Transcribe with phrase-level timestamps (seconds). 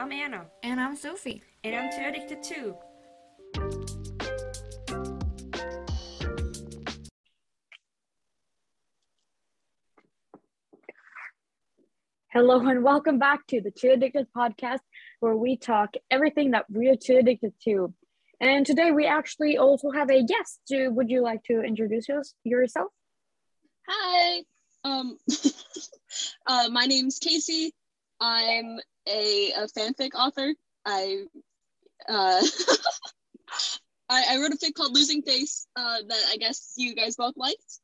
[0.00, 0.46] I'm Anna.
[0.62, 1.42] And I'm Sophie.
[1.62, 2.74] And I'm Too Addicted Too.
[12.32, 14.78] Hello and welcome back to the Too Addicted podcast,
[15.18, 17.92] where we talk everything that we're too addicted to.
[18.40, 20.60] And today we actually also have a guest.
[20.70, 22.06] Would you like to introduce
[22.42, 22.88] yourself?
[23.86, 24.44] Hi.
[24.82, 25.18] Um,
[26.46, 27.74] uh, my name's Casey.
[28.20, 30.52] I'm a, a fanfic author.
[30.84, 31.24] I,
[32.08, 32.42] uh,
[34.08, 37.36] I, I wrote a fic called Losing Face uh, that I guess you guys both
[37.36, 37.78] liked.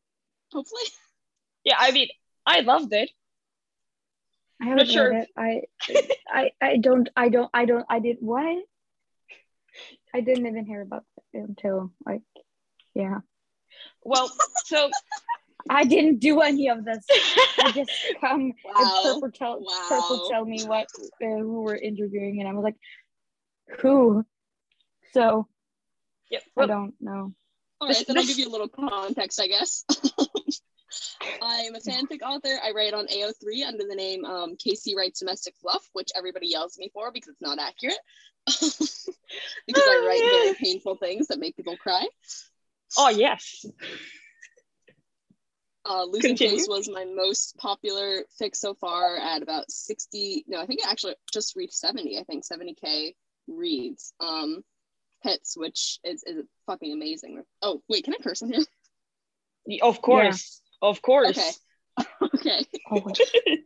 [0.52, 0.82] Hopefully.
[1.64, 2.08] Yeah, I mean,
[2.44, 3.10] I loved it.
[4.60, 5.10] I haven't sure.
[5.10, 5.28] read it.
[5.36, 5.62] I,
[6.28, 8.62] I, I don't, I don't, I don't, I did what?
[10.14, 12.22] I didn't even hear about it until like,
[12.94, 13.18] yeah.
[14.02, 14.30] Well,
[14.64, 14.90] so
[15.68, 17.04] I didn't do any of this.
[17.58, 18.72] I just come wow.
[18.76, 19.86] and Purple tell, wow.
[19.88, 20.86] Purple tell me what
[21.22, 22.76] uh, who we're interviewing, and I was like,
[23.80, 24.24] who?
[25.12, 25.48] So,
[26.30, 26.42] yep.
[26.56, 27.32] I don't know.
[27.80, 29.84] All right, then I'll give you a little context, I guess.
[31.42, 32.56] I'm a fanfic author.
[32.64, 36.76] I write on AO3 under the name um, Casey Writes Domestic Fluff, which everybody yells
[36.76, 37.98] at me for because it's not accurate.
[38.46, 42.06] because I write very painful things that make people cry.
[42.96, 43.66] Oh, yes.
[45.88, 46.56] Uh, Losing Continue.
[46.56, 50.44] Face was my most popular fic so far at about 60.
[50.48, 52.18] No, I think it actually just reached 70.
[52.18, 53.14] I think 70k
[53.46, 54.12] reads.
[54.20, 54.62] Um,
[55.22, 57.42] hits, which is, is fucking amazing.
[57.62, 58.64] Oh, wait, can I curse on here?
[59.82, 60.60] Of course.
[60.82, 60.88] Yeah.
[60.88, 61.60] Of course.
[61.98, 62.06] Okay.
[62.22, 62.66] okay.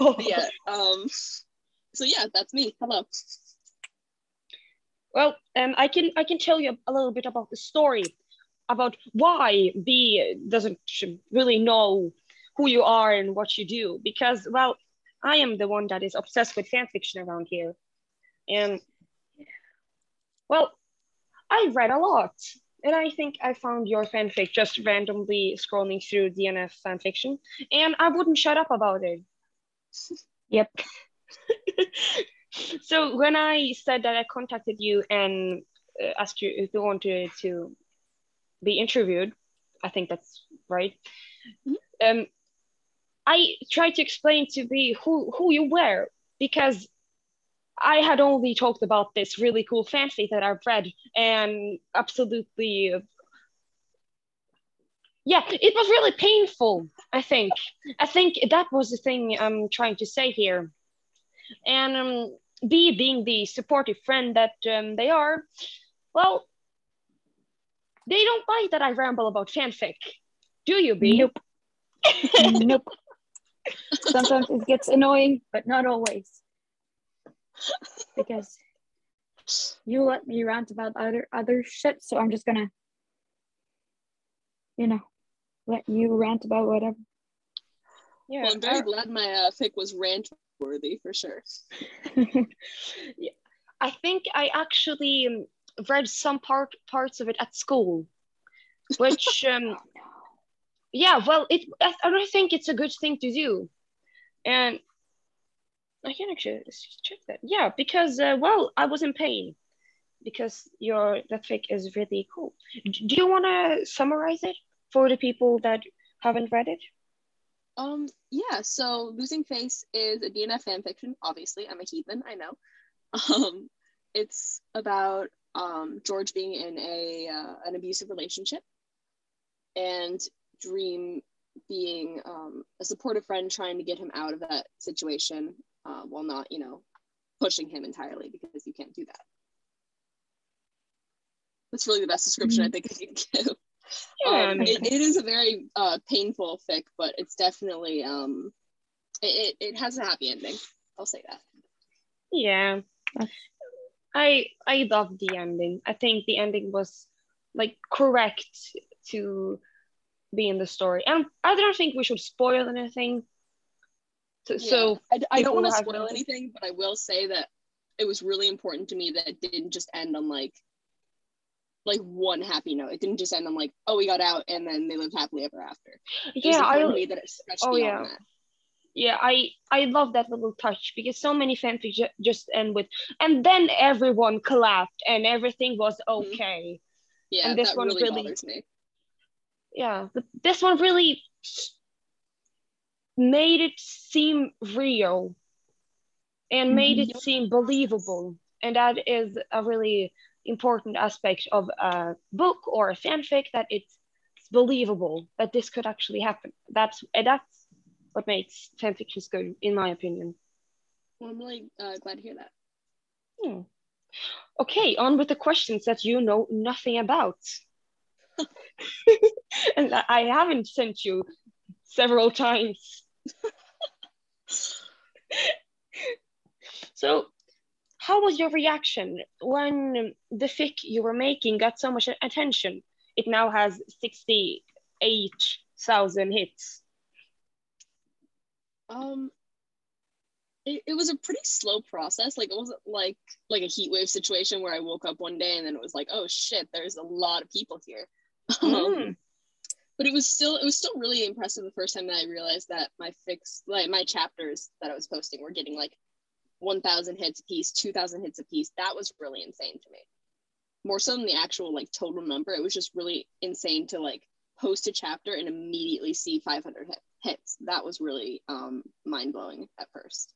[0.00, 0.16] oh.
[0.18, 0.46] yeah.
[0.66, 1.06] Um,
[1.94, 2.74] so yeah, that's me.
[2.80, 3.02] Hello.
[5.12, 8.04] Well, um, I can I can tell you a little bit about the story
[8.70, 10.78] about why B doesn't
[11.32, 12.12] really know
[12.56, 14.00] who you are and what you do.
[14.02, 14.76] Because, well,
[15.22, 17.74] I am the one that is obsessed with fan fiction around here.
[18.48, 18.80] And,
[20.48, 20.72] well,
[21.50, 22.32] I read a lot.
[22.82, 27.38] And I think I found your fanfic just randomly scrolling through DNF fanfiction.
[27.70, 29.20] And I wouldn't shut up about it.
[30.52, 30.68] Yep.
[32.82, 35.62] so when I said that I contacted you and
[36.02, 37.76] uh, asked you if you wanted to
[38.62, 39.32] be interviewed.
[39.82, 40.94] I think that's right.
[41.66, 41.74] Mm-hmm.
[42.20, 42.26] Um,
[43.26, 46.88] I tried to explain to B who who you were because
[47.78, 52.94] I had only talked about this really cool fanfic that I've read and absolutely
[55.24, 57.52] yeah it was really painful i think
[57.98, 60.70] i think that was the thing i'm trying to say here
[61.66, 65.44] and um, b being the supportive friend that um, they are
[66.14, 66.44] well
[68.10, 69.94] they don't like that I ramble about fanfic.
[70.66, 71.18] Do you, B?
[71.18, 71.38] Nope.
[72.40, 72.88] nope.
[73.92, 76.28] Sometimes it gets annoying, but not always.
[78.16, 78.56] Because
[79.84, 82.68] you let me rant about other other shit, so I'm just gonna,
[84.76, 85.00] you know,
[85.66, 86.96] let you rant about whatever.
[88.28, 90.28] Yeah, well, I'm very uh, glad my uh, fic was rant
[90.58, 91.42] worthy for sure.
[92.16, 93.32] yeah,
[93.80, 95.46] I think I actually um,
[95.88, 98.06] read some part parts of it at school,
[98.98, 99.76] which um,
[100.92, 103.68] yeah, well, it I, I don't think it's a good thing to do,
[104.44, 104.80] and
[106.04, 106.62] I can actually
[107.02, 107.40] check that.
[107.42, 109.54] Yeah, because uh, well, I was in pain
[110.22, 112.54] because your that fic is really cool.
[112.84, 114.56] Do you want to summarize it
[114.92, 115.80] for the people that
[116.20, 116.80] haven't read it?
[117.76, 121.14] Um, yeah, so Losing Face is a DNF fan fiction.
[121.22, 122.52] Obviously, I'm a heathen, I know.
[123.34, 123.68] Um,
[124.14, 128.62] it's about um, George being in a uh, an abusive relationship,
[129.76, 130.20] and
[130.60, 131.22] Dream
[131.68, 136.22] being um, a supportive friend trying to get him out of that situation uh, while
[136.22, 136.82] not, you know,
[137.40, 139.20] pushing him entirely because you can't do that.
[141.72, 142.68] That's really the best description mm-hmm.
[142.68, 143.14] I think I can
[143.44, 143.56] give.
[144.24, 148.52] Yeah, um, it, it is a very uh, painful fic, but it's definitely um,
[149.22, 150.54] it, it has a happy ending.
[150.98, 151.40] I'll say that.
[152.30, 152.80] Yeah,
[154.14, 155.80] I I love the ending.
[155.86, 157.06] I think the ending was
[157.54, 158.76] like correct
[159.08, 159.58] to
[160.34, 163.24] be in the story, and I don't think we should spoil anything.
[164.46, 164.70] So, yeah.
[164.70, 167.48] so I, I don't want to spoil anything, but I will say that
[167.98, 170.54] it was really important to me that it didn't just end on like
[171.86, 172.92] like one happy note.
[172.92, 175.44] It didn't just end on like, oh, we got out and then they lived happily
[175.44, 175.92] ever after.
[176.34, 178.02] It yeah, I that it stretched oh, yeah.
[178.02, 178.18] That
[178.94, 182.86] yeah i i love that little touch because so many fanfics ju- just end with
[183.20, 186.36] and then everyone collapsed and everything was mm-hmm.
[186.36, 186.80] okay
[187.30, 188.64] yeah and this one really, really bothers me
[189.74, 190.08] yeah
[190.42, 191.22] this one really
[193.16, 195.34] made it seem real
[196.50, 197.02] and made Mhm.
[197.10, 198.36] it seem believable.
[198.62, 200.12] And that is a really
[200.44, 203.98] important aspect of a book or a fanfic that it's
[204.50, 206.52] believable that this could actually happen.
[206.68, 207.59] That's and that's
[208.12, 210.34] what makes fanfictions good, in my opinion.
[211.18, 212.50] Well, I'm really uh, glad to hear that.
[213.42, 213.60] Hmm.
[214.58, 217.38] Okay, on with the questions that you know nothing about.
[219.76, 221.22] and I I haven't sent you
[221.84, 223.02] several times.
[226.94, 227.26] so,
[227.98, 232.82] how was your reaction when the fic you were making got so much attention?
[233.16, 236.79] It now has 68,000 hits.
[238.90, 239.30] Um,
[240.66, 242.36] it, it was a pretty slow process.
[242.36, 243.16] Like it wasn't like
[243.48, 245.94] like a heat wave situation where I woke up one day and then it was
[245.94, 248.06] like, oh shit, there's a lot of people here.
[248.62, 249.16] Um, Mm.
[249.96, 252.68] but it was still it was still really impressive the first time that I realized
[252.68, 255.96] that my fix like my chapters that I was posting were getting like
[256.58, 258.70] 1,000 hits a piece, 2,000 hits a piece.
[258.76, 259.98] That was really insane to me.
[260.84, 264.22] More so than the actual like total number, it was just really insane to like
[264.58, 267.56] post a chapter and immediately see 500 hit, hits.
[267.62, 270.32] That was really um, mind blowing at first.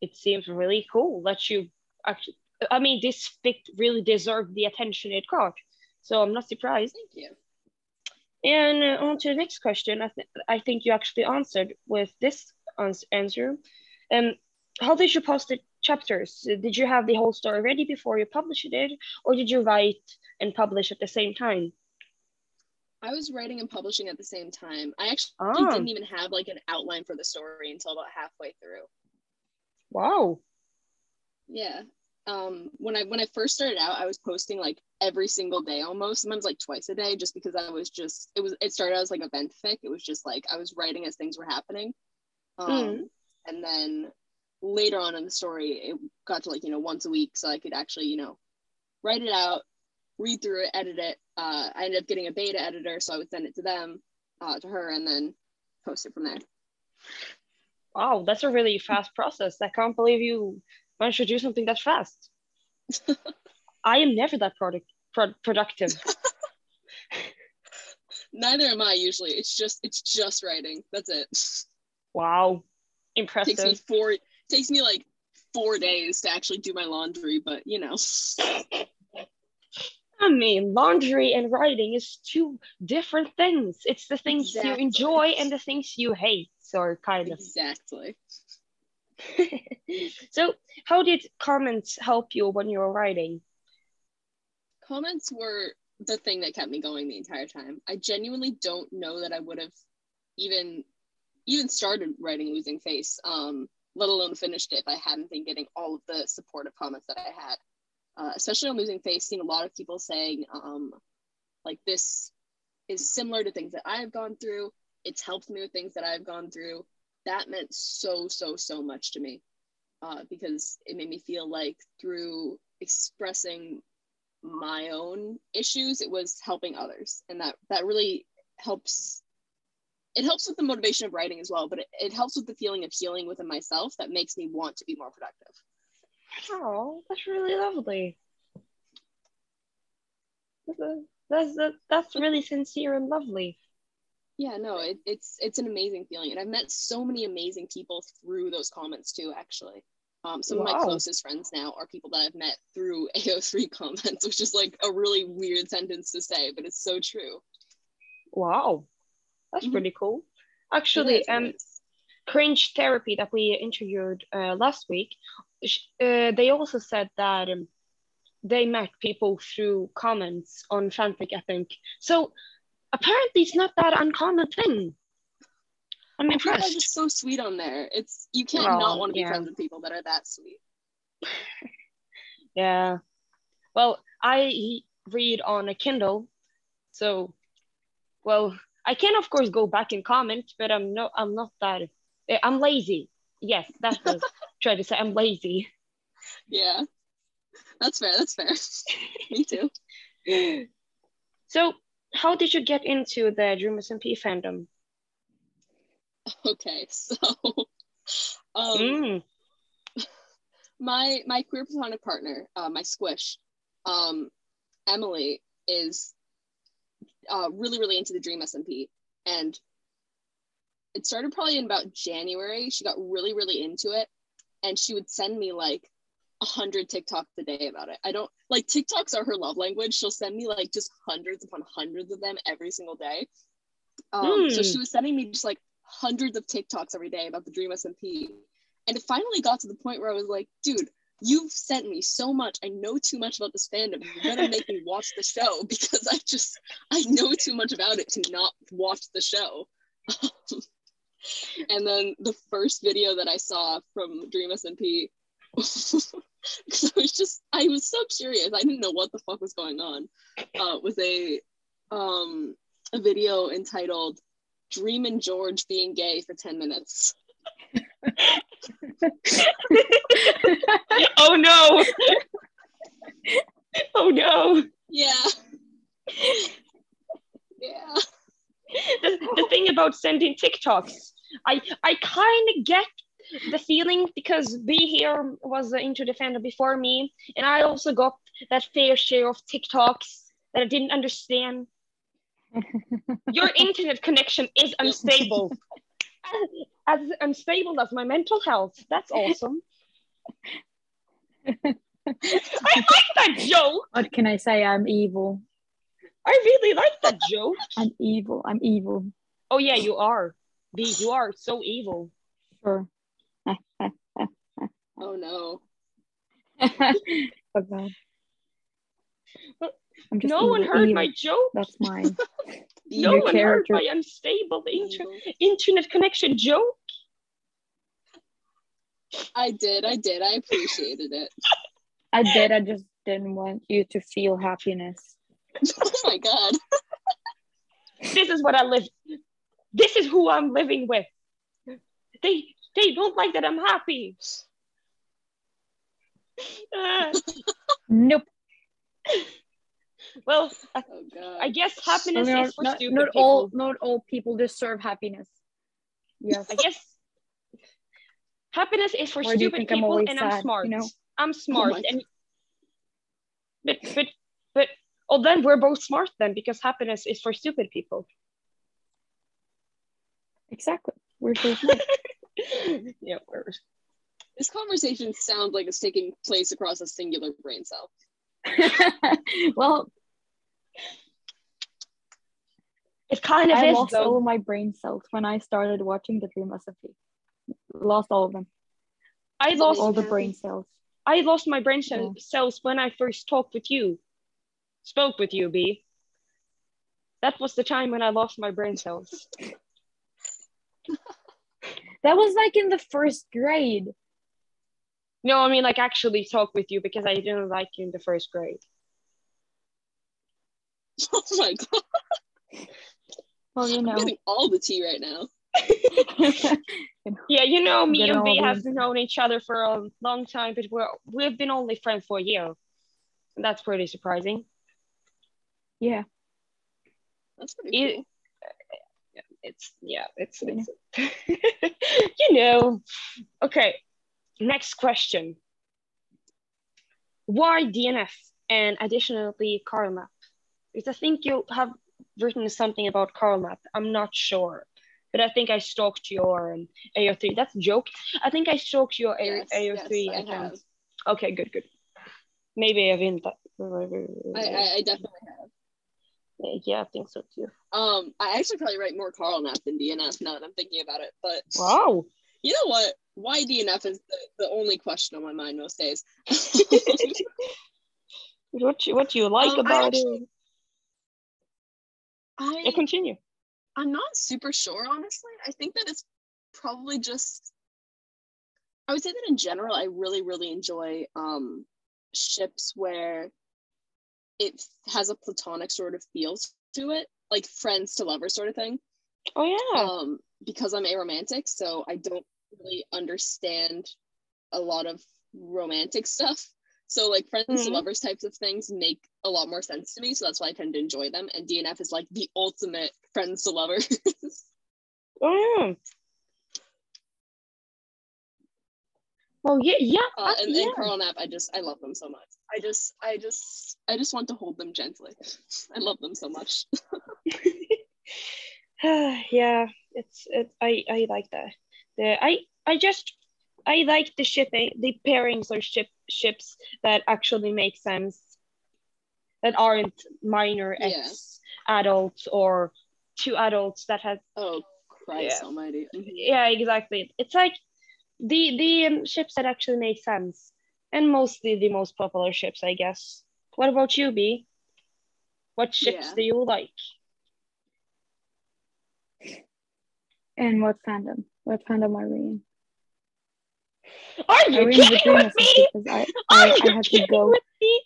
[0.00, 1.68] It seems really cool that you
[2.06, 2.36] actually.
[2.70, 5.54] I mean, this fic really deserved the attention it got,
[6.02, 6.94] so I'm not surprised.
[6.94, 7.30] Thank you.
[8.44, 10.02] And uh, on to the next question.
[10.02, 13.56] I, th- I think you actually answered with this ans- answer.
[14.12, 14.34] Um,
[14.80, 16.46] how did you post the chapters?
[16.46, 18.92] Did you have the whole story ready before you published it,
[19.24, 19.96] or did you write
[20.40, 21.72] and publish at the same time?
[23.04, 24.94] I was writing and publishing at the same time.
[24.98, 28.54] I actually Ah, didn't even have like an outline for the story until about halfway
[28.60, 28.82] through.
[29.90, 30.40] wow.
[31.48, 31.82] Yeah.
[32.26, 35.82] Um, when I when I first started out, I was posting like every single day
[35.82, 38.96] almost, sometimes like twice a day, just because I was just it was it started
[38.96, 39.78] out as like a vent fic.
[39.82, 41.92] It was just like I was writing as things were happening.
[42.58, 43.08] Um, Mm.
[43.46, 44.12] and then
[44.62, 45.96] later on in the story, it
[46.26, 48.38] got to like, you know, once a week, so I could actually, you know,
[49.04, 49.62] write it out,
[50.18, 51.18] read through it, edit it.
[51.36, 54.00] Uh, I ended up getting a beta editor, so I would send it to them,
[54.40, 55.34] uh, to her, and then
[55.84, 56.38] post it from there.
[57.94, 59.60] Wow, that's a really fast process.
[59.60, 60.60] I can't believe you
[60.98, 62.30] managed to do something that fast.
[63.84, 65.92] I am never that product pro- productive.
[68.32, 69.30] Neither am I usually.
[69.30, 70.82] It's just it's just writing.
[70.92, 71.28] That's it.
[72.12, 72.64] Wow,
[73.14, 73.56] impressive.
[73.56, 74.14] takes me four
[74.50, 75.06] takes me like
[75.52, 77.94] four days to actually do my laundry, but you know.
[80.20, 83.78] I mean, laundry and writing is two different things.
[83.84, 87.38] It's the things you enjoy and the things you hate, or kind of.
[87.38, 88.16] Exactly.
[90.30, 93.40] so, how did comments help you when you were writing?
[94.86, 97.80] Comments were the thing that kept me going the entire time.
[97.88, 99.72] I genuinely don't know that I would have
[100.36, 100.84] even
[101.46, 105.66] even started writing Losing Face, um, let alone finished it if I hadn't been getting
[105.76, 107.56] all of the supportive comments that I had.
[108.16, 110.92] Uh, especially on Losing Face, seeing a lot of people saying, um,
[111.64, 112.30] like, this
[112.88, 114.70] is similar to things that I've gone through.
[115.04, 116.84] It's helped me with things that I've gone through.
[117.26, 119.42] That meant so, so, so much to me
[120.02, 123.80] uh, because it made me feel like through expressing
[124.42, 127.22] my own issues, it was helping others.
[127.28, 128.26] And that, that really
[128.58, 129.22] helps.
[130.14, 132.54] It helps with the motivation of writing as well, but it, it helps with the
[132.54, 135.54] feeling of healing within myself that makes me want to be more productive.
[136.50, 138.16] Oh, that's really lovely.
[140.66, 143.58] That's, that's, that's really sincere and lovely.
[144.36, 148.04] Yeah, no, it, it's it's an amazing feeling, and I've met so many amazing people
[148.20, 149.32] through those comments too.
[149.36, 149.84] Actually,
[150.24, 154.26] um, some of my closest friends now are people that I've met through AO3 comments,
[154.26, 157.40] which is like a really weird sentence to say, but it's so true.
[158.32, 158.86] Wow,
[159.52, 159.72] that's Mhm.
[159.72, 160.24] pretty cool.
[160.72, 161.73] Actually, it um, is.
[162.26, 165.16] Cringe therapy that we interviewed uh, last week,
[166.00, 167.68] uh, they also said that um,
[168.42, 171.70] they met people through comments on fanfic, I think.
[172.00, 172.32] So
[172.92, 174.94] apparently, it's not that uncommon thing.
[176.18, 177.88] I'm People are just so sweet on there.
[177.90, 179.28] It's you can't Oh, not want to be yeah.
[179.28, 180.58] friends with people that are that sweet.
[182.54, 182.98] Yeah.
[183.74, 186.28] Well, I read on a Kindle,
[186.92, 187.34] so
[188.22, 191.82] well, I can of course go back and comment, but I'm no, I'm not that.
[192.28, 193.08] Eh, I'm lazy.
[193.40, 194.20] Yes, that's what I
[194.62, 194.96] trying to say.
[194.96, 195.68] I'm lazy.
[196.48, 196.82] Yeah,
[197.80, 198.12] that's fair.
[198.16, 198.50] That's fair.
[199.30, 199.70] me too.
[201.48, 201.72] So,
[202.14, 204.66] how did you get into the Dream SMP fandom?
[206.46, 207.16] Okay, so
[208.54, 209.22] um, Mm,
[210.80, 213.38] my my queer platonic partner, uh, my squish,
[213.84, 214.28] um,
[214.88, 216.14] Emily is
[217.30, 218.88] uh, really really into the Dream SMP,
[219.26, 219.58] and
[220.94, 222.70] it started probably in about January.
[222.70, 224.08] She got really really into it,
[224.62, 225.90] and she would send me like
[226.42, 227.98] a hundred TikToks a day about it.
[228.04, 229.94] I don't like TikToks are her love language.
[229.94, 233.28] She'll send me like just hundreds upon hundreds of them every single day.
[234.12, 234.62] Um, So Hmm.
[234.62, 238.30] she was sending me just like hundreds of TikToks every day about the Dream SMP.
[238.86, 240.88] And it finally got to the point where I was like, dude,
[241.20, 242.58] you've sent me so much.
[242.62, 244.02] I know too much about this fandom.
[244.02, 246.58] You're gonna make me watch the show because I just
[246.90, 249.68] I know too much about it to not watch the show.
[251.68, 255.08] and then the first video that I saw from Dream SMP
[255.56, 256.12] because
[256.96, 258.50] I was just I was so curious.
[258.54, 260.08] I didn't know what the fuck was going on.
[260.38, 261.40] Uh, was a
[261.90, 262.54] um
[262.92, 264.18] a video entitled
[264.70, 267.14] "Dream and George being gay for ten minutes."
[271.18, 271.84] oh no.
[273.94, 274.64] oh no.
[274.90, 275.12] Yeah.
[277.60, 277.94] yeah.
[279.02, 280.92] The, the thing about sending TikToks,
[281.46, 282.86] I I kind of get
[283.50, 288.16] the feeling because B here was into the fandom before me, and I also got
[288.50, 291.66] that fair share of TikToks that I didn't understand.
[293.32, 295.52] Your internet connection is unstable.
[296.88, 298.74] As, as unstable as my mental health.
[298.88, 299.60] That's awesome.
[301.46, 303.88] I like that joke.
[303.92, 304.64] What can I say?
[304.64, 305.42] I'm evil.
[306.26, 307.56] I really like that joke.
[307.76, 308.42] I'm evil.
[308.44, 309.06] I'm evil.
[309.50, 310.34] Oh yeah, you are.
[310.74, 312.10] B, you are so evil.
[312.62, 312.86] Sure.
[314.96, 315.60] Oh no.
[316.60, 317.90] oh god.
[320.12, 320.94] I'm just no one heard evil.
[320.94, 321.50] my joke.
[321.54, 322.16] That's mine.
[322.86, 323.74] No Your one character.
[323.74, 325.04] heard my unstable inter-
[325.40, 326.76] internet connection joke.
[329.34, 329.86] I did.
[329.86, 330.20] I did.
[330.20, 331.30] I appreciated it.
[332.12, 332.52] I did.
[332.52, 335.13] I just didn't want you to feel happiness.
[335.80, 336.54] Oh my god.
[338.12, 338.82] This is what I live.
[339.72, 341.06] This is who I'm living with.
[342.22, 342.44] They
[342.76, 344.16] they don't like that I'm happy.
[346.76, 347.12] Uh,
[347.88, 348.22] Nope.
[350.26, 350.82] well, I,
[351.16, 351.38] Oh.
[351.40, 353.22] I guess happiness not, is for not, stupid not people.
[353.22, 355.28] all not all people deserve happiness.
[356.20, 356.46] Yes.
[356.50, 356.76] I guess
[358.52, 360.66] happiness is for Why do you stupid think I'm people, always and I'm smart.
[360.66, 360.88] you know?
[361.16, 362.04] I'm smart, my and
[363.64, 364.06] but but
[364.54, 364.68] but
[365.08, 368.06] oh, then we're both smart then because happiness is for stupid people.
[370.50, 370.94] Exactly.
[371.20, 371.80] We're so smart.
[373.00, 373.44] yeah, we're
[374.36, 377.90] this conversation sounds like it's taking place across a singular brain cell.
[379.56, 379.90] well,
[383.10, 384.16] It kind of I is lost all though.
[384.16, 386.94] of my brain cells when I started watching the Dream SMP.
[387.72, 388.46] Lost all of them.
[389.38, 390.66] I lost All the brain cells.
[391.06, 392.20] I lost my brain cell- Yeah.
[392.20, 393.98] cells when I first talked with you.
[394.84, 395.82] Spoke with you, B.
[397.22, 399.26] That was the time when I lost my brain cells.
[402.02, 403.88] That was like in the first grade.
[405.24, 407.98] No, I mean like actually talk with you because I didn't like you in the
[407.98, 408.58] first grade.
[411.12, 412.66] Oh my god.
[413.54, 413.96] Well, you I'm know.
[413.96, 415.28] getting all the tea right now.
[417.28, 418.70] Yeah, you know, me and B have info.
[418.70, 422.22] known each other for a long time, but we're we've been only friends for a
[422.22, 422.52] year.
[423.36, 424.44] And that's pretty surprising.
[425.80, 426.02] Yeah.
[427.38, 428.04] That's pretty It- cool.
[429.46, 430.54] It's yeah, it's, Yeah.
[430.96, 431.20] it's
[432.18, 432.80] you know.
[433.42, 433.74] Okay,
[434.40, 435.36] next question.
[437.26, 438.10] Why DNF
[438.48, 440.08] and additionally Karlnap?
[440.72, 441.70] Because I think you have
[442.18, 443.58] written something about Karlnap.
[443.74, 444.64] I'm not sure.
[445.12, 447.36] But I think I stalked your um, AO3.
[447.36, 447.86] That's a joke.
[448.22, 450.28] I think I stalked your A- Yes, AO3 yes, I account.
[450.52, 450.58] have.
[451.16, 451.64] Okay, good, good.
[452.56, 453.34] Maybe I've been that.
[453.60, 455.50] I, I, I definitely have.
[456.38, 457.46] Yeah, I think so too.
[457.72, 461.10] Um, I actually probably write more Karlnap than DNF now that I'm thinking about it.
[461.22, 462.04] But Wow.
[462.42, 462.94] you know what?
[463.14, 466.04] Why DNF is the, the only question on my mind most days.
[468.56, 470.28] What you, what do you like Um, I about actually- it?
[472.40, 473.16] Yeah, I continue.
[473.76, 475.30] I'm not super sure, honestly.
[475.46, 476.04] I think that it's
[476.52, 477.52] probably just.
[478.86, 481.64] I would say that in general, I really, really enjoy um,
[482.14, 483.30] ships where
[484.38, 484.60] it
[484.92, 486.36] has a platonic sort of feel
[486.74, 488.78] to it, like friends to lovers sort of thing.
[489.36, 489.80] Oh yeah.
[489.80, 492.26] Um, because I'm aromantic, so I don't
[492.58, 493.86] really understand
[494.52, 495.00] a lot of
[495.34, 496.46] romantic stuff.
[496.86, 497.72] So like friends to Mhm.
[497.72, 500.14] lovers types of things make a lot more sense to me.
[500.14, 501.28] So that's why I tend to enjoy them.
[501.34, 503.88] And DNF is like the ultimate friends to lovers.
[505.22, 505.74] oh yeah.
[509.42, 510.64] Well, yeah, yeah, Uh, and, yeah.
[510.64, 512.28] and Karlnap, I just I love them so much.
[512.54, 515.12] I just I just I just want to hold them gently.
[515.74, 516.66] I love them so much.
[518.82, 520.50] yeah, it's it.
[520.60, 521.52] I I like that.
[521.98, 523.14] The I I just
[523.66, 528.20] I like the shipping, the pairings or ship ships that actually make sense,
[529.42, 530.88] that aren't minor Yeah.
[530.88, 532.72] ex adults or
[533.16, 534.62] two adults that has Oh
[535.04, 535.46] Christ Yeah.
[535.46, 535.88] Almighty!
[535.94, 536.12] Mhm.
[536.14, 537.14] yeah exactly.
[537.18, 537.54] It's like
[538.20, 540.52] the the um, ships that actually make sense,
[540.94, 543.22] and mostly the most popular ships, I guess.
[543.56, 544.46] What about you, B?
[545.56, 546.14] What ships Yeah.
[546.14, 546.70] do you like?
[550.36, 551.24] And what fandom?
[551.42, 552.40] What fandom are we in?
[554.28, 555.68] Are Are you we in the kidding with me?
[555.74, 557.28] Because I, Are I, you I had to kidding go.
[557.28, 557.82] with me?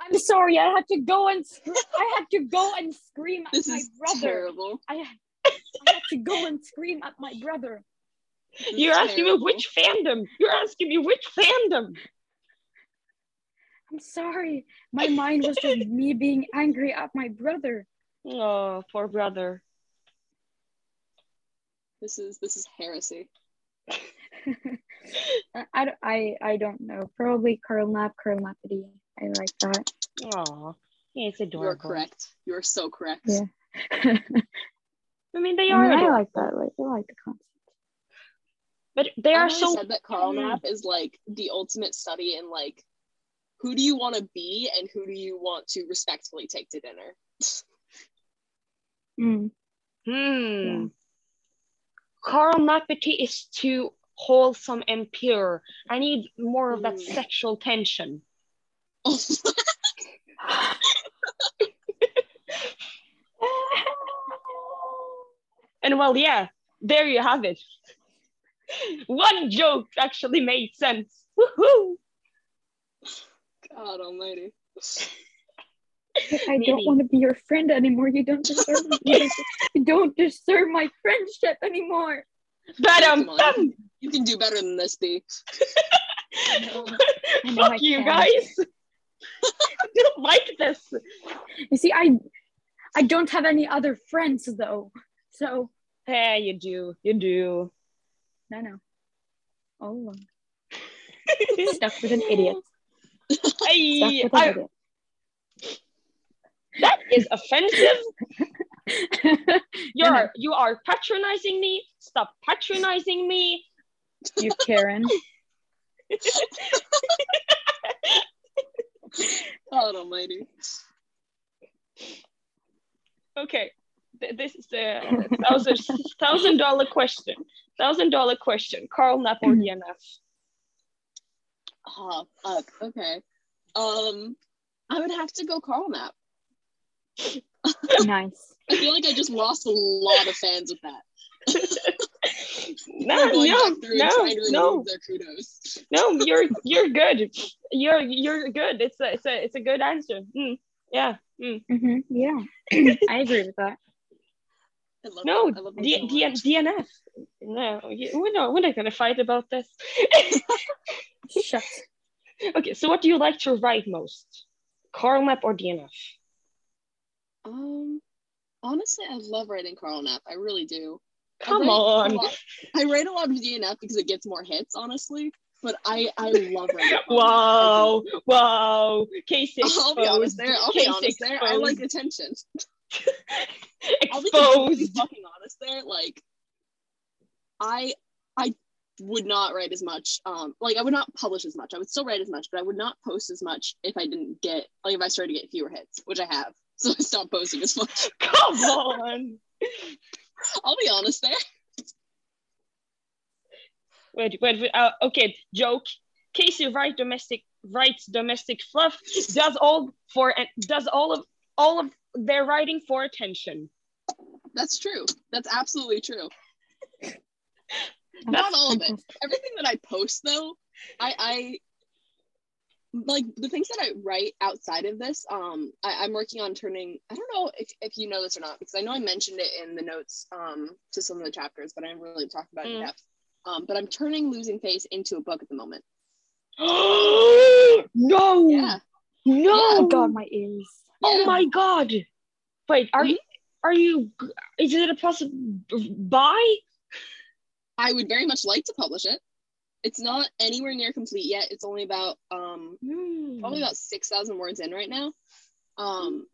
[0.00, 3.66] I'm sorry, I had to go and I had to go and scream at This
[3.68, 4.20] my is brother.
[4.20, 4.80] terrible.
[4.88, 5.16] I had,
[5.46, 7.82] I had to go and scream at my brother.
[8.58, 9.38] This You're asking terrible.
[9.38, 10.24] me which fandom?
[10.40, 11.94] You're asking me which fandom?
[13.92, 14.66] I'm sorry.
[14.92, 17.86] My mind was just me being angry at my brother.
[18.26, 19.62] Oh, poor brother.
[22.00, 23.28] This is this is heresy.
[25.54, 27.10] I, I, don't- I, I don't know.
[27.16, 28.84] Probably Karlnap, Carl Nappity.
[29.20, 29.92] I like that.
[30.34, 30.76] Oh,
[31.14, 31.66] yeah, it's adorable.
[31.66, 32.28] You're correct.
[32.46, 33.22] You're so correct.
[33.26, 33.40] Yeah.
[33.92, 36.56] I mean, they I, are mean, I like that.
[36.56, 37.44] Like, I like the concept.
[38.94, 39.74] but they I've are always so.
[39.74, 40.32] said that Carl.
[40.34, 42.82] Knapp is like the ultimate study in like
[43.60, 46.80] who do you want to be and who do you want to respectfully take to
[46.80, 47.14] dinner.
[49.20, 49.50] Mm.
[50.06, 50.86] Hmm.
[52.24, 55.62] Karlnapity is too wholesome and pure.
[55.88, 57.14] I need more of that Mm.
[57.14, 58.22] sexual tension.
[65.82, 66.48] And well, yeah,
[66.82, 67.58] there you have it.
[69.06, 71.24] One joke actually made sense.
[71.38, 71.94] Woohoo!
[73.74, 74.52] God Almighty.
[76.48, 78.08] I don't want to be your friend anymore.
[78.08, 82.24] You don't deserve you don't, deserve my friendship anymore.
[82.80, 83.74] But um, Come on.
[84.00, 85.22] You can do better than this, B.
[86.50, 88.06] I know I fuck you can.
[88.06, 88.54] guys.
[89.44, 90.92] I don't like this.
[91.70, 92.18] You see, I
[92.96, 94.92] I don't have any other friends though.
[95.30, 95.70] So
[96.06, 97.72] Hey, you do, you do.
[98.50, 98.76] no no.
[99.80, 100.26] All alone.
[101.74, 102.56] Stuck with an idiot.
[103.30, 104.54] Stuck I, I,
[106.80, 107.98] that is offensive.
[109.94, 110.28] You're no.
[110.36, 111.84] you are patronizing me.
[111.98, 113.64] Stop patronizing me.
[114.38, 115.04] you Karen.
[119.70, 120.46] Oh, God Almighty.
[123.36, 123.70] Okay,
[124.20, 125.78] Th- this is a thousand
[126.18, 127.34] thousand dollar question.
[127.78, 128.88] Thousand dollar question.
[128.96, 129.38] Karlnap
[131.98, 132.26] or DNF?
[132.44, 132.72] Ah, fuck.
[132.82, 133.22] Okay.
[133.76, 134.36] Um,
[134.90, 136.10] I would have to go Karlnap.
[138.04, 138.54] nice.
[138.70, 141.02] I feel like I just lost a lot of fans with that.
[142.88, 144.86] No, no, back through and no, trying to remove
[145.90, 146.24] no, no.
[146.24, 147.30] You're you're good.
[147.72, 148.80] You're you're good.
[148.80, 150.20] It's a it's a it's a good answer.
[150.36, 150.58] Mm,
[150.92, 151.16] yeah.
[151.40, 151.62] Mm.
[151.68, 152.38] hmm Yeah,
[153.08, 153.78] I agree with that.
[155.08, 155.48] I love No.
[155.56, 156.06] I love D- so
[156.42, 156.86] D- DNF.
[157.40, 157.80] No,
[158.14, 159.66] we're not we're not gonna fight about this.
[161.42, 161.62] Shut.
[162.56, 164.26] okay, so what do you like to write most?
[164.94, 165.88] Karlnap or DNF?
[167.44, 168.00] Um,
[168.62, 170.20] honestly, I love writing Karlnap.
[170.28, 171.00] I really do.
[171.40, 172.14] I Come a on.
[172.14, 172.36] lot-
[172.74, 175.32] I write a lot of DNF because it gets more hits, honestly.
[175.62, 176.98] But I I love writing.
[176.98, 179.06] I Wow, wow.
[179.26, 179.80] Case exposed.
[179.84, 180.54] I'll be honest there.
[180.56, 181.38] I'll be honest there.
[181.42, 182.32] I like attention.
[184.12, 184.96] I'll be exposed.
[184.96, 185.82] fucking honest there.
[185.84, 186.22] Like,
[187.60, 187.94] I
[188.36, 188.54] I
[189.00, 190.20] would not write as much.
[190.26, 191.72] Um, like I would not publish as much.
[191.74, 194.06] I would still write as much, but I would not post as much if I
[194.06, 196.52] didn't get like if I started to get fewer hits, which I have.
[196.80, 198.08] So I stopped posting as much.
[198.20, 199.38] Come on.
[200.64, 201.32] I'll be honest there.
[204.14, 204.70] Wait, wait, wait.
[204.72, 205.82] Uh, okay, joke.
[206.34, 208.96] Casey write domestic writes domestic fluff.
[209.32, 211.24] Does all for and does all of
[211.56, 213.70] all of their writing for attention.
[214.54, 215.04] That's true.
[215.30, 216.28] That's absolutely true.
[217.02, 217.16] That's
[218.26, 219.00] Not all of it.
[219.22, 220.54] Everything that I post though,
[220.98, 221.58] I I
[222.94, 225.26] like the things that I write outside of this.
[225.30, 226.98] Um, I, I'm working on turning.
[227.10, 229.38] I don't know if, if you know this or not because I know I mentioned
[229.40, 232.46] it in the notes um to some of the chapters, but I didn't really talk
[232.52, 232.86] about it in Mm.
[232.86, 233.02] depth.
[233.46, 235.84] Um, but I'm turning Losing Face into a book at the moment.
[237.94, 238.48] no.
[238.48, 238.78] Yeah.
[239.24, 239.50] No.
[239.52, 240.68] Oh God, my ears.
[241.02, 241.92] Oh my god.
[242.68, 243.10] Wait, are Mhm.
[243.10, 243.18] you
[243.64, 244.10] are you
[244.58, 245.32] is it a possible
[245.96, 246.56] buy?
[247.76, 249.20] I would very much like to publish it.
[249.84, 251.50] It's not anywhere near complete yet.
[251.50, 253.40] It's only about um Hmm.
[253.40, 255.12] probably about six thousand words in right now.
[255.76, 256.26] Um,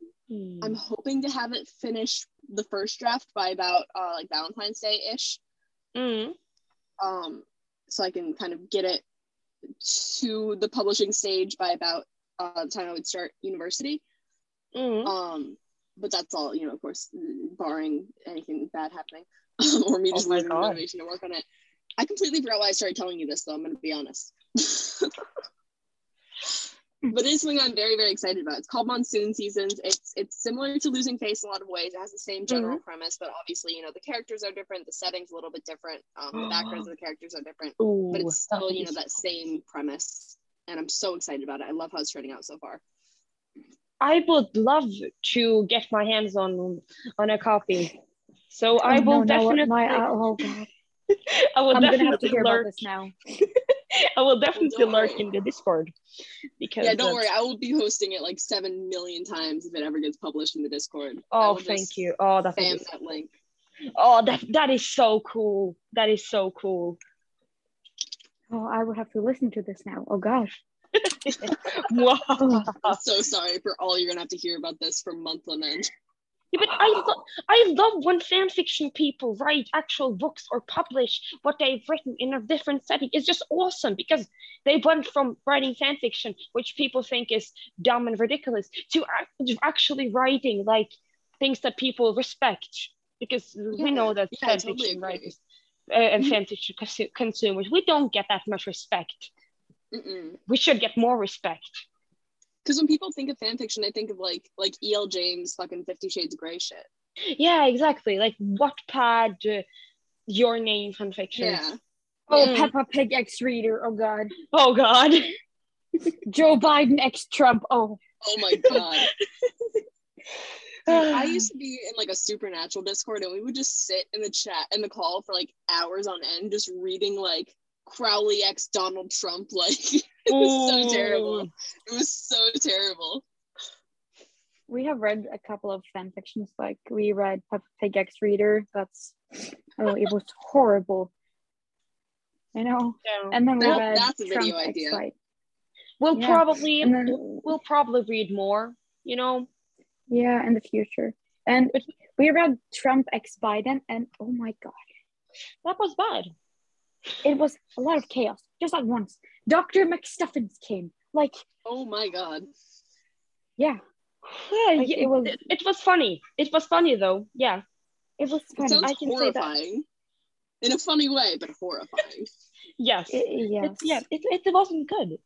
[0.63, 5.01] I'm hoping to have it finished the first draft by about uh, like Valentine's Day
[5.13, 5.39] ish.
[5.95, 6.35] Mm.
[7.03, 7.45] Um,
[7.91, 9.03] so I can kind of get it
[10.21, 12.07] to the publishing stage by about
[12.39, 14.01] uh, the time I would start university.
[14.77, 15.07] Mhm.
[15.07, 15.57] Um,
[15.97, 17.09] but that's all, you know, of course,
[17.59, 19.25] barring anything bad happening
[19.87, 21.45] or me Oh just my losing motivation to work on it.
[21.97, 23.55] I completely forgot why I started telling you this, though.
[23.55, 24.33] I'm going to be honest.
[27.03, 28.59] but it's something I'm very, very excited about.
[28.59, 29.81] It's called Monsoon Seasons.
[29.85, 31.93] It's it's similar to Losing Face in a lot of ways.
[31.95, 32.85] It has the same general Mm-hmm.
[32.85, 34.87] premise, but obviously, you know, the characters are different.
[34.87, 36.03] The setting's a little bit different.
[36.17, 39.11] Um, the backgrounds of the characters are different, Ooh, but it's still, you know, that
[39.11, 40.37] same premise.
[40.67, 41.67] And I'm so excited about it.
[41.69, 42.81] I love how it's turning out so far.
[44.05, 44.91] I would love
[45.33, 46.83] to get my hands on
[47.19, 48.01] on a copy.
[48.51, 50.67] So I Oh, will no, no, definitely my, uh, oh god,
[51.57, 53.11] I will I'm gonna have to definitely hear about this now.
[54.17, 55.21] I will definitely don't lurk worry.
[55.23, 55.91] in the Discord
[56.61, 57.29] because Yeah, don't uh, worry.
[57.33, 60.63] I will be hosting it like seven million times if it ever gets published in
[60.63, 61.17] the Discord.
[61.33, 62.15] Oh, thank you.
[62.21, 63.31] Oh, that Spam that link.
[63.97, 65.77] oh that that is so cool.
[65.95, 66.99] That is so cool.
[68.53, 70.05] Oh, I will have to listen to this now.
[70.09, 70.63] Oh gosh.
[71.91, 72.65] wow.
[72.85, 75.63] I'm so sorry for all you're gonna have to hear about this for months on
[75.63, 75.91] end.
[76.53, 81.21] Yeah, but I lo- I love when fan fiction people write actual books or publish
[81.43, 83.11] what they've written in a different setting.
[83.13, 84.29] It's just awesome because
[84.65, 87.53] they went from writing fan fiction, which people think is
[87.83, 89.05] dumb and ridiculous, to
[89.41, 90.91] ac- actually writing like
[91.41, 92.91] things that people respect.
[93.19, 95.09] Because we know that yeah, fan totally fiction agree.
[95.09, 95.41] writers
[95.91, 96.75] uh, and fan fiction
[97.15, 99.31] consumers, we don't get that much respect.
[99.95, 100.37] Mm-mm.
[100.49, 101.69] We should get more respect.
[102.65, 105.07] Because when people think of fan fiction, they think of like like E.L.
[105.07, 106.85] James fucking Fifty Shades of Grey shit.
[107.39, 108.19] Yeah, exactly.
[108.19, 109.63] Like Wattpad, uh,
[110.27, 111.47] Your Name fan fiction.
[111.47, 111.75] Yeah.
[112.29, 112.57] Oh, Mm.
[112.57, 113.85] Peppa Pig X Reader.
[113.85, 114.29] Oh god.
[114.53, 115.13] Oh God.
[116.31, 117.63] Joe Biden X Trump.
[117.71, 117.99] Oh.
[118.27, 118.97] Oh my god.
[120.87, 124.05] Dude, I used to be in like a supernatural Discord and we would just sit
[124.13, 127.55] in the chat in the call for like hours on end just reading like
[127.87, 131.41] Crowley X Donald Trump like it was so terrible.
[131.41, 133.25] It was so terrible.
[134.67, 136.51] We have read a couple of fan fictions.
[136.59, 138.67] Like we read Peppa Pig X Reader.
[138.75, 139.15] That's
[139.79, 141.13] oh, it was horrible.
[142.55, 142.97] You know.
[143.05, 143.31] Yeah.
[143.33, 144.91] And then we That- read that's a video Trump X idea.
[144.91, 145.15] Fight.
[146.01, 146.27] We'll Yeah.
[146.27, 148.75] probably then- we'll probably read more.
[149.05, 149.49] You know.
[150.09, 151.15] Yeah, in the future.
[151.47, 151.71] And
[152.19, 154.73] we read Trump X Biden, and oh my god,
[155.65, 156.25] That was bad.
[157.25, 159.19] It was a lot of chaos just at once.
[159.49, 159.87] Dr.
[159.87, 160.91] McStuffins came.
[161.13, 161.35] Like,
[161.67, 162.43] Oh my god.
[163.57, 163.79] yeah,
[164.53, 166.23] Yeah, Like, yeah, it was- it, it was funny.
[166.39, 167.27] It was funny though.
[167.35, 167.63] Yeah.
[168.19, 168.69] it was It funny.
[168.69, 169.43] sounds I can say that.
[169.43, 169.85] horrifying.
[170.63, 172.27] In a funny way, but horrifying.
[172.79, 173.11] Yes.
[173.15, 173.77] I- yes.
[173.83, 174.01] It, yeah.
[174.11, 175.19] It, it wasn't good.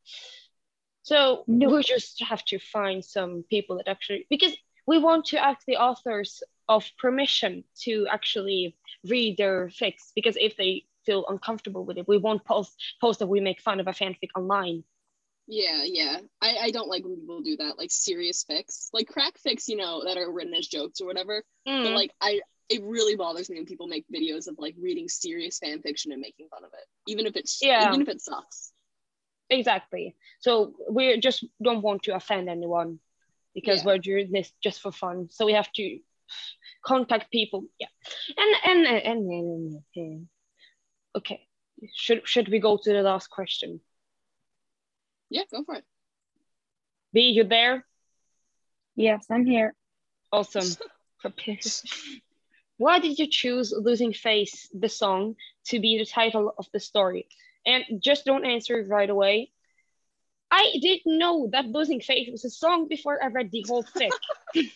[1.03, 1.69] So No.
[1.71, 4.55] we just have to find some people that actually because
[4.87, 10.57] we want to ask the authors of permission to actually read their fix because if
[10.57, 13.97] they feel uncomfortable with it, we won't post post that we make fun of a
[14.01, 14.85] fanfic online.
[15.51, 16.17] Yeah, yeah.
[16.43, 18.91] I, I don't like when people do that, like serious fics.
[18.93, 21.37] Like crack fics, you know, that are written as jokes or whatever.
[21.65, 21.95] But Mm.
[22.01, 22.33] like I
[22.75, 26.21] it really bothers me when people make videos of like reading serious fan fiction and
[26.21, 26.87] making fun of it.
[27.13, 27.89] Even if it's Yeah.
[27.89, 28.73] even if it sucks.
[29.59, 30.07] Exactly.
[30.41, 32.91] So we just don't want to offend anyone
[33.55, 33.87] because Yeah.
[33.87, 35.17] we're doing this just for fun.
[35.37, 35.87] So we have to
[36.91, 37.61] contact people.
[37.83, 37.93] Yeah.
[38.43, 40.29] And and and, and, and, and-
[41.17, 41.41] okay.
[41.95, 43.81] Should should we go to the last question?
[45.31, 45.85] Yeah, go for it.
[47.13, 47.85] B, you there?
[48.97, 49.75] Yes, I'm here.
[50.33, 50.69] Awesome.
[52.79, 55.35] Why did you choose Losing Face, the song,
[55.67, 57.27] to be the title of the story?
[57.67, 59.51] And just don't answer it right away.
[60.51, 64.11] I didn't know that Losing Face was a song before I read the whole fic.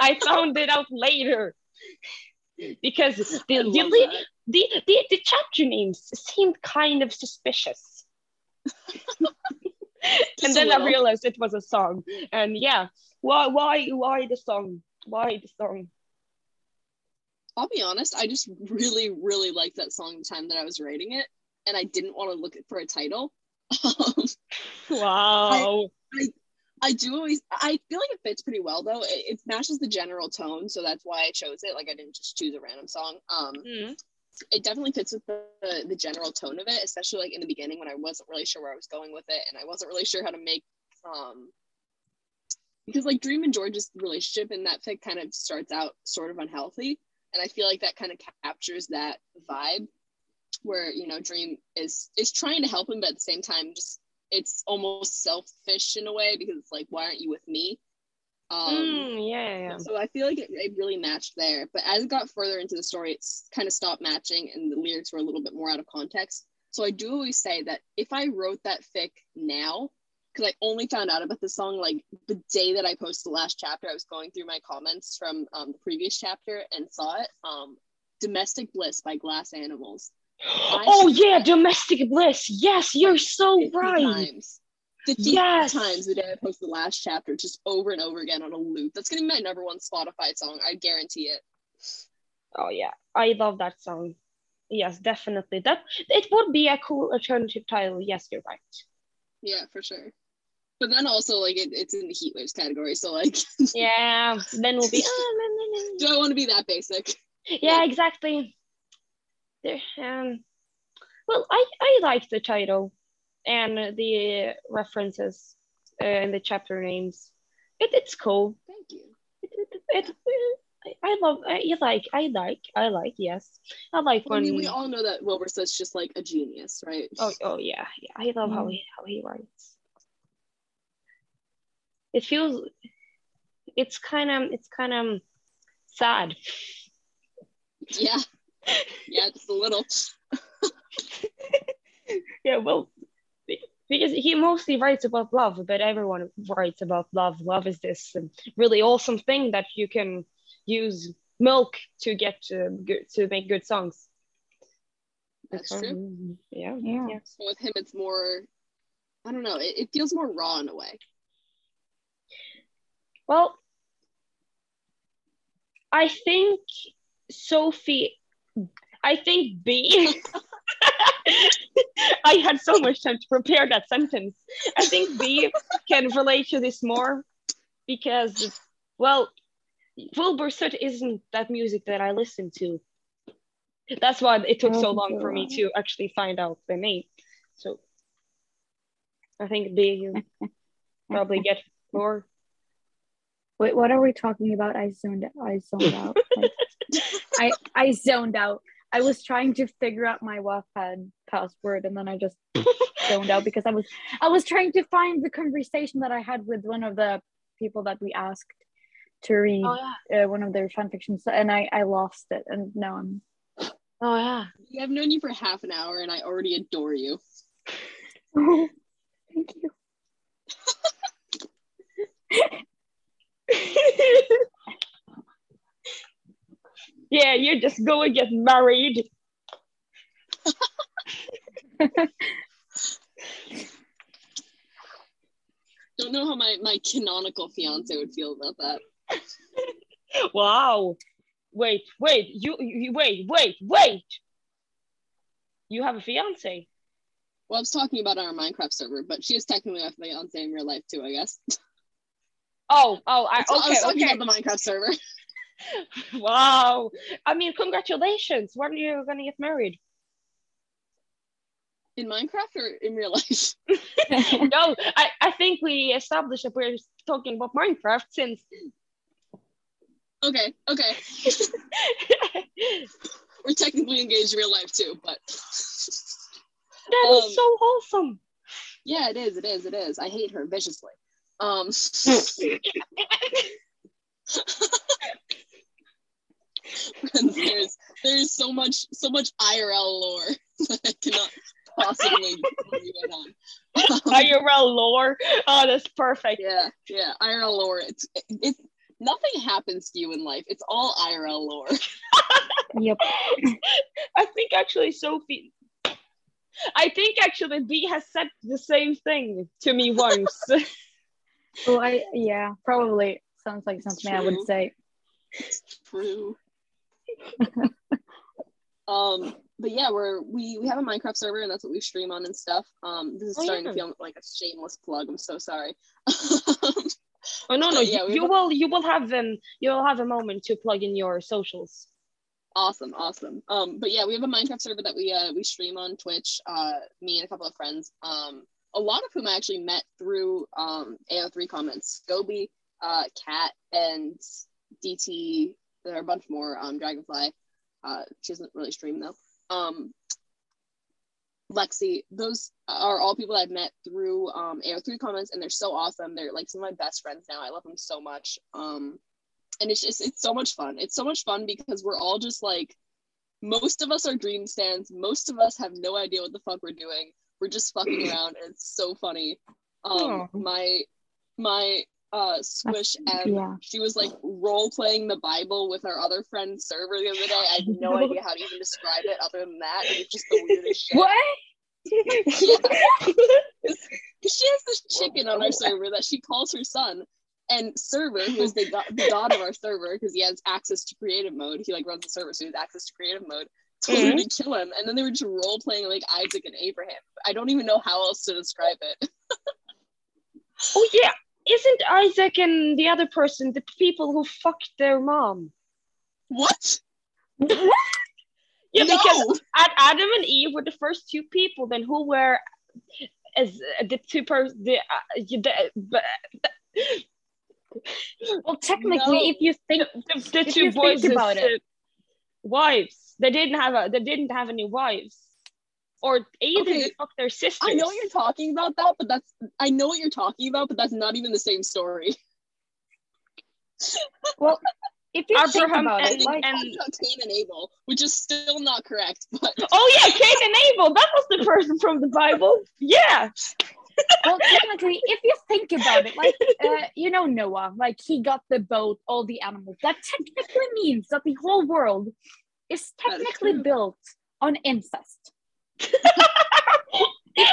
[0.00, 1.54] I found it out later.
[2.82, 4.10] Because the, I the, love
[4.48, 8.04] the, the, the, chapter names seemed kind of suspicious.
[10.44, 12.04] and then I realized it was a song.
[12.32, 12.88] And yeah,
[13.20, 14.82] why why why the song?
[15.06, 15.88] Why the song?
[17.56, 20.80] I'll be honest, I just really, really liked that song the time that I was
[20.80, 21.26] writing it,
[21.66, 23.32] and I didn't want to look for a title.
[24.90, 25.88] Wow.
[26.80, 29.02] I do always I feel like it fits pretty well though.
[29.02, 31.74] It, it matches the general tone, so that's why I chose it.
[31.74, 33.18] Like I didn't just choose a random song.
[33.28, 33.96] Um Mm.
[34.50, 37.78] It definitely fits with the, the general tone of it, especially like in the beginning
[37.78, 40.04] when I wasn't really sure where I was going with it and I wasn't really
[40.04, 40.64] sure how to make
[41.04, 41.48] um
[42.86, 46.38] because like Dream and George's relationship in that fic kind of starts out sort of
[46.38, 46.98] unhealthy.
[47.34, 49.86] And I feel like that kind of captures that vibe
[50.62, 53.74] where, you know, Dream is is trying to help him, but at the same time
[53.74, 57.78] just it's almost selfish in a way because it's like, why aren't you with me?
[58.50, 59.76] Um Mm, yeah, yeah.
[59.78, 61.66] so I feel like it, it really matched there.
[61.72, 64.76] But as it got further into the story, it's kind of stopped matching and the
[64.76, 66.46] lyrics were a little bit more out of context.
[66.70, 69.90] So I do always say that if I wrote that fic now,
[70.38, 73.34] because I only found out about the song like the day that I posted the
[73.34, 73.88] last chapter.
[73.88, 77.28] I was going through my comments from um, the previous chapter and saw it.
[77.44, 77.76] Um,
[78.20, 80.12] Domestic Bliss by Glass Animals.
[80.44, 82.48] I oh yeah, domestic bliss.
[82.48, 84.02] Yes, you're so right.
[84.02, 84.60] Times.
[85.16, 85.72] 50 Yes.
[85.72, 88.56] times the day I posted the last chapter, just over and over again on a
[88.56, 88.92] loop.
[88.94, 90.60] That's gonna be my number one Spotify song.
[90.66, 91.40] I guarantee it.
[92.56, 94.14] Oh yeah, I love that song.
[94.70, 95.60] Yes, definitely.
[95.60, 98.00] That it would be a cool alternative title.
[98.02, 98.60] Yes, you're right.
[99.40, 100.12] Yeah, for sure.
[100.80, 103.36] But then also like it, it's in the heat waves category, so like
[103.74, 105.02] Yeah, then we'll be.
[105.06, 105.88] ah, na, na, na.
[105.98, 107.14] do I want to be that basic?
[107.48, 108.54] Yeah, exactly.
[109.64, 110.44] There, um,
[111.26, 112.92] well, I I like the title
[113.46, 115.54] and the references
[116.00, 117.30] uh, and the chapter names.
[117.80, 118.56] It, it's cool.
[118.66, 119.04] Thank you.
[119.42, 121.38] It, it, it, I, I love.
[121.46, 122.04] I like.
[122.12, 122.60] I like.
[122.76, 123.14] I like.
[123.16, 123.48] Yes,
[123.92, 124.50] I like Well, I when.
[124.50, 127.08] mean, we all know that Wilbur says just like a genius, right?
[127.18, 128.10] Oh, oh yeah, yeah.
[128.16, 128.70] I love how Mm.
[128.72, 129.76] he how he writes.
[132.12, 132.68] It feels.
[133.76, 134.52] It's kind of.
[134.52, 135.20] It's kind of
[135.86, 136.34] sad.
[137.90, 138.18] Yeah.
[139.06, 139.84] Yeah, just a little.
[142.44, 142.88] Yeah, well,
[143.88, 147.40] because he mostly writes about love, but everyone writes about love.
[147.40, 150.24] Love is this um, really awesome thing that you can
[150.66, 154.08] use milk to get uh, good, to make good songs.
[155.50, 155.96] That's true.
[156.50, 157.06] Yeah, Yeah.
[157.06, 157.18] yeah.
[157.24, 158.42] So with him, it's more.
[159.24, 159.56] I don't know.
[159.56, 160.98] It, it feels more raw in a way.
[163.26, 163.58] Well,
[165.92, 166.60] I think
[167.30, 168.14] Sophie,
[169.02, 170.22] I think B.
[172.24, 174.34] I had so much time to prepare that sentence.
[174.76, 175.52] I think B
[175.90, 177.22] can relate to this more
[177.86, 178.58] because,
[178.98, 179.28] well,
[180.16, 182.80] Wilbur Soot isn't that music that I listen to.
[184.00, 187.04] That's why it took so oh, long for me to actually find out the name.
[187.56, 187.80] So
[189.40, 190.22] I think B you
[191.10, 191.58] probably get
[191.92, 192.26] more.
[193.58, 194.76] Wait, what are we talking about?
[194.76, 196.16] I zoned I zoned out.
[197.38, 198.62] Like, I I zoned out.
[198.90, 202.36] I was trying to figure out my Wattpad password and then I just
[203.08, 203.86] zoned out because I was
[204.20, 207.20] I was trying to find the conversation that I had with one of the
[207.58, 208.52] people that we asked
[209.22, 209.76] to read Oh
[210.10, 210.24] yeah.
[210.24, 213.22] uh, one of their fan fictions and I I lost it and now I'm
[214.00, 214.44] Oh yeah.
[214.80, 217.18] I've known you for half an hour, and I already adore you.
[218.36, 218.68] oh
[219.34, 219.70] thank you.
[227.10, 229.08] yeah, you just go and get married.
[235.98, 238.80] Don't know how my my canonical fiance would feel about that.
[240.34, 240.96] Wow.
[241.52, 244.04] Wait, wait, you, you wait, wait, wait.
[245.68, 246.66] You have a fiance.
[247.48, 250.52] Well, I was talking about our Minecraft server, but she is technically my fiance in
[250.52, 251.38] real life too, I guess.
[252.70, 254.14] Oh, oh, I, I was okay, talking okay.
[254.14, 254.92] about the Minecraft server.
[256.14, 256.90] Wow.
[257.26, 258.52] I mean, congratulations.
[258.54, 259.80] When are you gonna get married?
[261.98, 263.54] In Minecraft or in real life?
[264.10, 268.40] no, I, I think we established that we're talking about Minecraft since
[270.24, 270.92] Okay, okay.
[273.44, 278.20] We're technically engaged in real life too, but that is Um, so wholesome.
[278.84, 279.98] yeah, it is, it is, it is.
[279.98, 280.92] I hate her viciously.
[281.40, 281.66] Um
[287.34, 290.28] there's there's so much so much IRL lore
[290.68, 291.30] that I cannot
[291.78, 292.30] possibly
[292.72, 293.34] you in on.
[293.76, 295.16] Um, IRL lore.
[295.46, 296.40] Oh, that's perfect.
[296.40, 297.80] yeah, yeah, IRL lore.
[297.80, 298.60] It's it's
[299.00, 300.44] nothing happens to you in life.
[300.46, 301.68] It's all IRL lore.
[302.78, 302.98] Yep.
[304.14, 305.54] I think actually Sophie.
[306.76, 310.38] I think actually B has said the same thing to me once.
[311.66, 314.74] Well, I yeah, probably sounds like something I would say.
[315.86, 316.36] True.
[318.88, 322.10] Um, but yeah, we're we we have a Minecraft server and that's what we stream
[322.10, 322.66] on and stuff.
[322.82, 323.70] Um, this is Oh, starting yeah.
[323.72, 325.08] to feel like a shameless plug.
[325.08, 325.74] I'm so sorry.
[326.08, 330.44] oh no, no, Yeah, you, will you will have um you will have a moment
[330.44, 331.86] to plug in your socials.
[332.56, 333.42] awesome, awesome.
[333.48, 336.40] Um, but yeah, we have a Minecraft server that we uh we stream on Twitch.
[336.46, 336.72] Uh,
[337.02, 337.92] me and a couple of friends.
[338.02, 342.02] Um, a lot of whom I actually met through um AO3 comments.
[342.08, 342.50] Gobi,
[342.82, 344.18] uh, Cat, and
[344.84, 345.52] DT.
[345.84, 346.58] There are a bunch more.
[346.58, 347.32] Um, Dragonfly.
[347.84, 349.14] Uh, she doesn't really stream though.
[349.50, 349.92] Um,
[351.50, 356.14] Lexi, those are all people I've met through um, AO3 comments, and they're so awesome.
[356.14, 357.42] They're like some of my best friends now.
[357.42, 358.38] I love them so much.
[358.52, 358.98] Um,
[359.60, 360.76] and it's just it's so much fun.
[360.78, 362.74] It's so much fun because we're all just like
[363.40, 364.90] most of us are dream stands.
[364.90, 367.12] Most of us have no idea what the fuck we're doing.
[367.40, 369.38] We're just fucking around, and it's so funny.
[369.84, 370.82] Um, my
[371.38, 373.54] my uh squish M, yeah.
[373.60, 377.34] she was like role playing the Bible with our other friend server the other day.
[377.34, 377.96] I have no No.
[378.04, 379.82] idea how to even describe it other than that.
[379.84, 380.96] It's just the weirdest shit.
[380.96, 381.10] What?
[384.28, 387.02] She has this chicken on our server that she calls her son.
[387.50, 390.84] And server, who is the, go- the god of our server, because he has access
[390.84, 393.46] to creative mode, he like runs the server, so he has access to creative mode.
[393.80, 396.54] Told her to kill him, and then they were just role playing like Isaac and
[396.60, 397.00] Abraham.
[397.24, 399.08] I don't even know how else to describe it.
[400.74, 401.12] Oh yeah,
[401.50, 405.52] isn't Isaac and the other person the people who fucked their mom?
[406.28, 406.80] What?
[407.40, 408.96] Yeah, no!
[408.96, 411.66] because Ad- Adam and Eve were the first two people.
[411.68, 412.38] Then who were
[413.36, 413.48] as
[413.80, 416.02] uh, the two per the, uh, the, but
[418.44, 419.30] Well, technically, No.
[419.30, 419.84] if you think
[420.32, 421.44] the, two boys' about it.
[421.44, 421.58] uh,
[422.42, 423.14] wives.
[423.20, 425.16] They didn't have a they didn't have any wives,
[426.02, 427.58] or either Okay, they fucked their sisters.
[427.62, 430.68] I know what you're talking about that, but that's I know what you're talking about,
[430.68, 432.14] but that's not even the same story.
[434.38, 434.60] well,
[435.14, 438.02] if you think about I it, and- like it's talking about Cain and Abel, which
[438.02, 440.94] is still not correct, but Oh yeah, Cain and Abel.
[440.94, 442.60] That was the person from the Bible.
[442.78, 443.30] Yeah.
[444.24, 446.34] well, technically, if you think about it, like
[446.64, 449.76] uh, you know Noah, like he got the boat, all the animals.
[449.82, 452.08] That technically means that the whole world
[452.68, 453.62] is technically true.
[453.62, 453.98] built
[454.40, 455.32] on incest.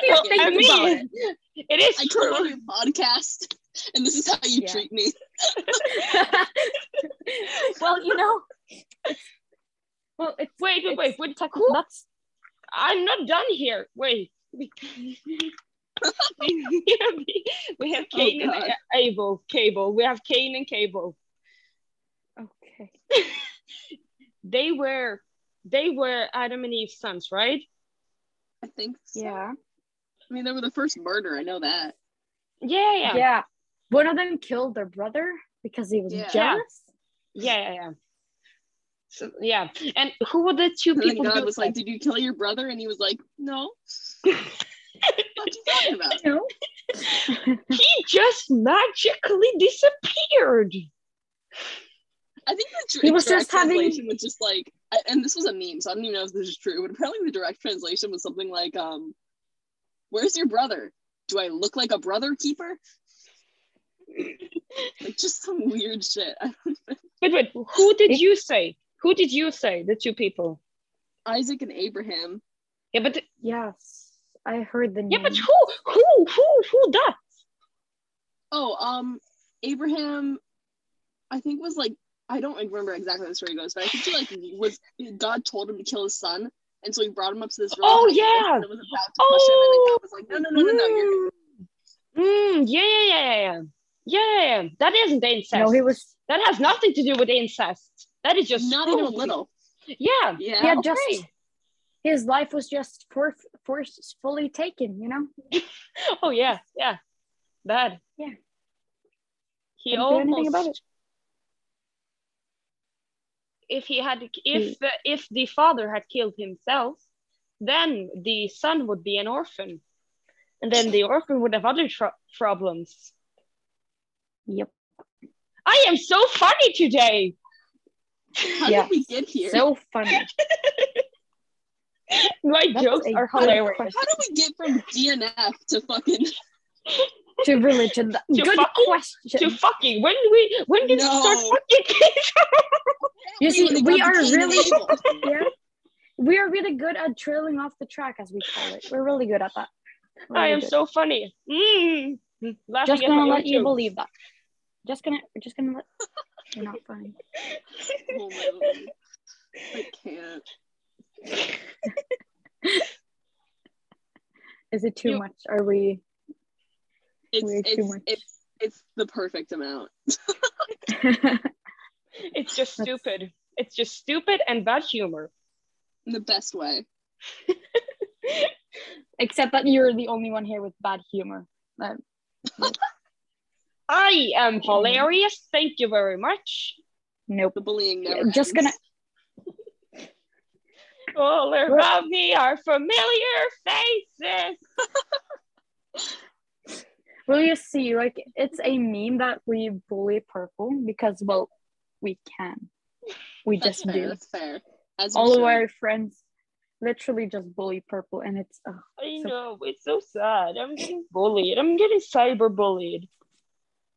[0.07, 1.37] Well, I mean, it,
[1.69, 2.47] it is I on true.
[2.49, 3.53] your podcast
[3.93, 4.71] and this is how you Yeah.
[4.71, 5.11] treat me.
[7.81, 8.41] well, you know,
[10.17, 11.15] well, it's Wait, wait, wait.
[11.19, 12.05] wait tech- who- that's
[12.73, 13.87] I'm not done here.
[13.95, 14.31] Wait.
[16.39, 19.43] We, have, have Oh, Cain and Abel.
[19.49, 19.93] Cable.
[19.95, 21.15] We have Cain and Cable.
[22.39, 22.91] okay.
[24.43, 25.21] They were
[25.63, 27.61] they were Adam and Eve's sons, right?
[28.65, 29.21] I think so.
[29.21, 29.51] Yeah.
[29.53, 31.37] I mean, they were the first murder.
[31.37, 31.93] I know that.
[32.61, 33.15] Yeah, yeah.
[33.15, 33.41] yeah,
[33.89, 36.29] One of them killed their brother because he was Yeah.
[36.29, 36.81] jealous.
[37.33, 37.91] Yeah, yeah, yeah.
[39.09, 41.25] So yeah, and who were the two And then people?
[41.25, 43.71] God was like, "Did you kill your brother?" And he was like, "No."
[44.23, 44.35] what
[45.45, 46.13] you talking about?
[46.23, 47.57] You know?
[47.69, 50.73] he just magically disappeared.
[52.47, 54.71] I think the tr- He was direct just having- translation was just like,
[55.07, 56.81] and this was a meme, so I don't even know if this is true.
[56.81, 59.15] But apparently, the direct translation was something like, um,
[60.11, 60.93] "Where's your brother?
[61.27, 62.77] Do I look like a brother keeper?"
[65.01, 66.35] like just some weird shit.
[66.39, 66.53] I.
[67.21, 67.51] Wait, wait.
[67.53, 68.75] Who did you say?
[69.01, 69.83] Who did you say?
[69.83, 70.59] The two people.
[71.25, 72.41] Isaac and Abraham.
[72.93, 74.11] Yeah, but Yes,
[74.45, 75.11] I heard the name.
[75.11, 75.55] yeah, but who,
[75.85, 77.15] who, who, who that?
[78.51, 79.19] Oh, um,
[79.63, 80.37] Abraham,
[81.31, 81.95] I think was like
[82.27, 84.79] I don't remember exactly how the story goes, but I think he like was
[85.17, 86.49] God told him to kill his son,
[86.83, 87.77] and so he brought him up to this.
[87.77, 88.55] really Oh, high cliff yeah.
[88.55, 90.73] and was about to push him, and then God was like, "No, no, no, no,
[90.73, 91.31] no, you're
[92.17, 93.61] Mm, yeah, yeah, yeah, yeah, yeah.
[94.05, 94.69] Yeah, yeah, yeah.
[94.79, 95.59] That isn't incest.
[95.59, 96.15] no, he was.
[96.29, 98.07] That has nothing to do with incest.
[98.23, 99.17] That is just not even a cruelty.
[99.17, 99.49] little."
[99.87, 100.35] Yeah.
[100.39, 100.89] Yeah, He had okay.
[100.89, 101.25] just.
[102.03, 103.35] His life was just for,
[103.65, 105.01] forcefully taken.
[105.01, 105.27] You know.
[106.21, 106.97] Oh yeah, yeah.
[107.65, 107.99] Bad.
[108.17, 108.27] Yeah.
[109.77, 110.81] He Couldn't do anything almost.
[113.69, 113.77] About it.
[113.77, 116.97] If he had, if uh, if the father had killed himself,
[117.61, 119.81] then the son would be an orphan,
[120.61, 123.13] and then the orphan would have other tro- problems.
[124.47, 124.69] Yep.
[125.65, 127.33] I am so funny today.
[128.59, 128.81] how Yeah.
[128.83, 129.49] did we get here?
[129.49, 130.11] So funny.
[132.43, 133.71] My That's jokes are hilarious.
[133.75, 133.93] question.
[133.99, 136.25] how do we get from DNF to fucking?
[137.45, 138.11] to religion.
[138.11, 139.39] Th- To Good fucking- question.
[139.39, 141.95] To fucking when did we when did we start fucking?
[143.41, 144.71] You see, we are really-
[145.25, 145.41] yeah.
[146.17, 148.85] We are really good at trailing off the track, as we call it.
[148.91, 149.67] We're really good at that.
[150.33, 150.69] I am good.
[150.69, 151.35] so funny.
[151.49, 152.19] Mm.
[152.87, 154.07] Just gonna let own you believe that.
[154.87, 155.85] Just gonna, just gonna let.
[156.55, 157.13] You're not funny.
[158.17, 158.29] Oh.
[159.73, 160.43] I can't.
[164.71, 165.33] Is it too You- much?
[165.49, 166.01] Are we?
[167.31, 168.01] It's Way too it's much.
[168.07, 169.89] it's it's the perfect amount.
[172.19, 173.31] It's just That's- stupid.
[173.57, 175.31] It's just stupid and bad humor.
[176.05, 176.85] In the best way.
[179.19, 181.47] Except that you're the only one here with bad humor.
[181.81, 181.95] Uh,
[183.87, 185.47] I am hilarious.
[185.51, 186.75] Thank you very much.
[187.27, 187.53] nope.
[187.55, 188.77] The bullying never Just ends.
[191.15, 194.57] All around me are familiar faces.
[197.27, 201.49] Will you see, like it's a meme that we bully purple because, well,
[202.05, 202.69] we can.
[203.45, 203.93] We That's just fair.
[203.93, 204.07] do.
[204.09, 204.61] That's fair.
[204.97, 205.43] As all of should.
[205.43, 206.15] our friends
[206.81, 210.55] literally just bully purple, and it's uh, I So- know, it's so sad.
[210.57, 211.57] I'm getting bullied.
[211.57, 213.09] I'm getting cyber bullied.